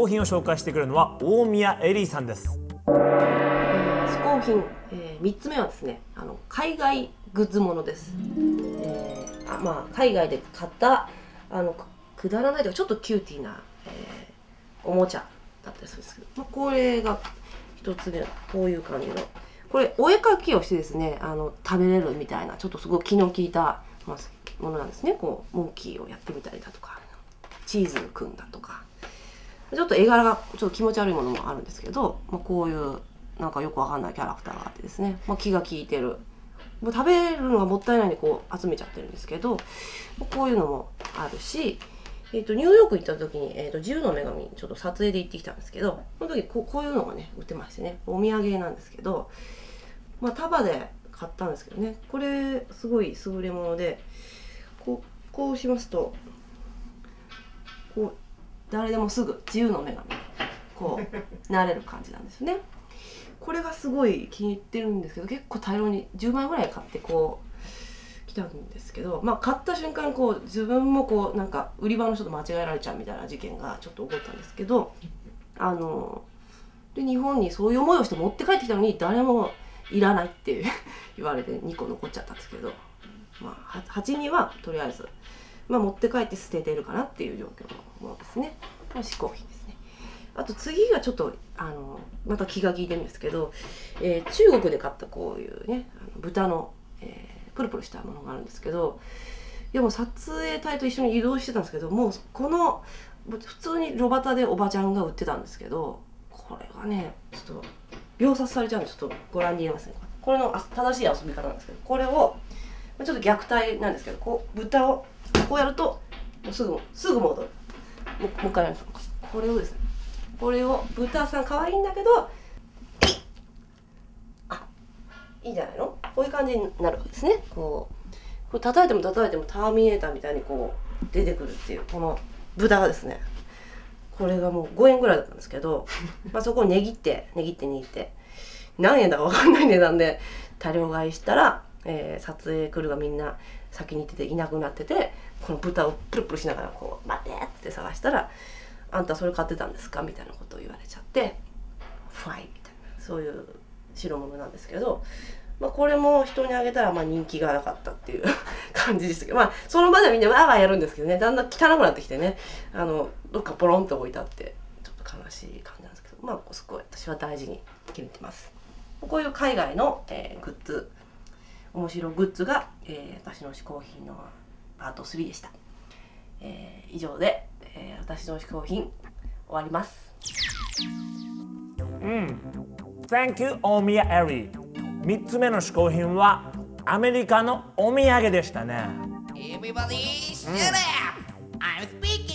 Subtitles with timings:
[0.00, 2.58] 工品を紹介してくれるのは大宮エリーさんです。
[2.86, 2.90] 嗜
[4.24, 8.14] 好品、えー、3つ目はですねあの海外グッズものです、
[8.82, 11.10] えーあまあ、海外で買った
[11.50, 11.84] あのく
[12.16, 14.30] くだらないというかちょっとキューティーな、えー
[14.82, 15.26] おもちゃ
[15.62, 17.20] だったりするんですけど、まあ、これが
[17.76, 19.14] 一つ目こういう感じの。
[19.68, 25.18] これお絵描きをしてですねあの食べれるみたいなちょっとすごい気の利いた、ものなんですね。
[25.20, 26.98] こうモンキーをやってみたりだとか
[27.66, 28.88] チーズくんだとか。
[29.74, 32.98] ちょっと絵柄がちょっと気持ち悪いものもあるんですけど、まあ、こういう
[33.38, 36.16] なんかよくわかんないキャラクターがあってですね、まあ、気が利いてる。
[36.80, 39.58] もう食べるのがもったいないんでこう集めちゃってるんですけど
[40.34, 41.78] こういうのもあるし、
[42.32, 47.98] えー、とニューヨーク行った時に、えー、と自由の女神ちょっと撮影で行ってきたんですけどその時こうこういうのがね売ってましてね。
[48.06, 49.30] お土産なんですけど、
[50.22, 51.96] まあ、束で買ったんですけどね。
[52.10, 54.00] これすごい優れもので
[54.86, 56.14] こうこうしますと
[57.94, 58.14] こう
[58.70, 60.06] 誰でもすぐ自由の女神
[60.74, 61.00] こ
[61.48, 62.56] うなれる感じなんですね。
[63.38, 67.40] これがすごい気に入ってるんですけど結構大量に10枚ぐらい買ってこ
[68.26, 74.92] う来たんですけどまあ買った瞬間こう自分もこうなんか売り場の人と間違えられちゃうみたいな事件がちょっと起こったんですけど
[75.58, 76.22] あの
[76.94, 79.50] で日本にそういう思いをして持って帰ってきたのに誰も
[79.90, 80.64] いらないって
[81.16, 82.72] 言われて2個残っちゃったんですけど、
[83.40, 85.08] まあ、は8にはとりあえず、
[85.70, 88.56] まあ、持って帰って捨ててるかなっていう状況のものですね。
[88.88, 89.76] これ嗜好品ですね。
[90.34, 93.52] あと次がちょっとあのまた気が利いてるんですけど、
[94.00, 99.00] えー中国で買ったこういうねあの豚の、えープルプルしたものがあるんですけど
[99.72, 102.82] いやもう撮影隊と一緒に移動してたんですけどもうこの
[103.28, 107.64] 普通に炉端でおばちゃんが売ってたんですけどこれがねちょっと
[108.18, 112.36] 秒殺されちゃうんでちょっとご覧に入れますねこれの正しい遊び方なんですけどこれを
[113.04, 115.06] ちょっと虐待なんですけどこう豚を
[115.50, 116.00] こうやると
[116.44, 117.48] もうすぐすぐ戻る。
[118.20, 119.78] もう一回やりますこれをですね
[120.38, 122.30] これを豚さん可愛いんだけど
[124.48, 124.64] あ
[125.42, 125.86] いいんじゃないの？
[126.14, 127.42] こういう感じになるわけですね。
[127.50, 130.72] こうこれ叩いても叩いてもターミネーターみたいにこ
[131.02, 132.18] う出てくるっていうこの
[132.56, 133.20] 豚がですね。
[134.16, 135.86] これがもう5円ぐらいだったんですけど
[136.32, 138.12] まあそこを値切って値切って握って
[138.78, 140.20] 何円だか分かんない値段で
[140.58, 143.36] 多量買いしたら、えー撮影クルーがみんな
[143.70, 145.12] 先に行ってていなくなってて
[145.42, 148.30] この豚をプルプルしながらこう「待て!」って探したら
[148.90, 151.36] 「あんたそれ買ってたんですか?」みたいなことを言われちゃって
[152.10, 153.46] 「ファイ」みたいなそういう
[153.94, 155.04] 代物なんですけど、
[155.58, 158.24] まあ、これも人にあげたらまあ人気がなかったっていう
[158.72, 162.38] 感じでしたけどまあその場ではみんなわーわーやるんですけどねだんだん汚くなってきてね
[162.72, 168.50] あのどっかポロンと置いてあってちょっと悲しい感じなんですけどまあすごい私は大事に決めてます。
[169.00, 170.90] こういう海外の、えーグッズ
[171.72, 174.16] 面白グッズが、えー私の嗜好品の
[174.78, 175.50] パート3でした、
[176.40, 178.90] えー以上で、えー私の嗜好品
[179.46, 180.14] 終わります。
[182.00, 182.40] うん。
[183.08, 184.52] Thank you 大宮エリー
[185.02, 186.52] 3つ目の嗜好品は
[186.84, 188.86] アメリカのお土産でしたね。
[189.34, 189.96] Everybody,
[190.32, 191.20] shut up!
[191.58, 192.30] I'm speaking!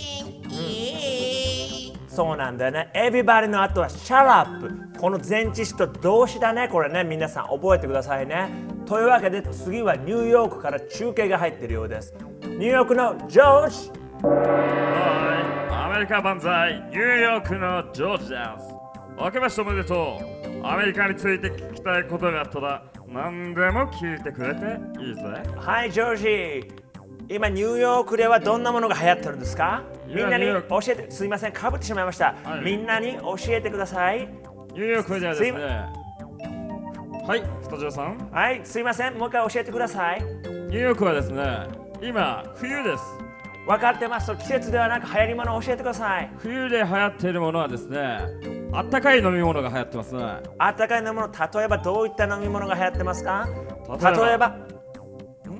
[2.08, 2.90] そうなんだよね。
[2.94, 6.68] Everybody の後は Shut up この前置詞と動詞だね。
[6.68, 7.04] これね。
[7.04, 8.48] 皆さん覚えてくださいね
[8.86, 12.14] というわけで次はニューヨークから中継が入っているようです。
[12.42, 13.90] ニューヨークのジョージ。
[14.22, 18.74] はい、アメリカ万歳、ニューヨークのジョージです。
[19.18, 20.18] 明けましておめでと
[20.62, 20.66] う。
[20.66, 24.60] アメリカについて聞きたいことがあったら、何でも聞いてくれて
[25.00, 25.22] いいぜ。
[25.56, 26.72] はいジョージ。
[27.28, 29.82] 今ニューヨークではどんなものが流行ってるんですか？
[30.06, 31.10] みんなに教えて。
[31.10, 31.52] すいません。
[31.52, 32.64] かぶってしまいました、はい。
[32.64, 34.20] みんなに教えてください。
[34.20, 35.95] ニューヨークではですね。
[37.26, 38.30] はい、スタジオさん。
[38.30, 39.14] はいすいません。
[39.18, 40.22] もう一回教えてください。
[40.22, 41.66] ニューヨークはですね、
[42.00, 43.02] 今、冬です。
[43.66, 44.30] 分かってます。
[44.36, 46.30] 季節ではなく流行り物を教えてください。
[46.38, 48.20] 冬で流行っているものはですね、
[48.72, 50.22] あったかい飲み物が流行ってますね。
[50.56, 53.48] あったかい飲み物例えばどういった飲み物が流行ってますか？
[54.00, 54.56] 例えば？
[55.46, 55.50] う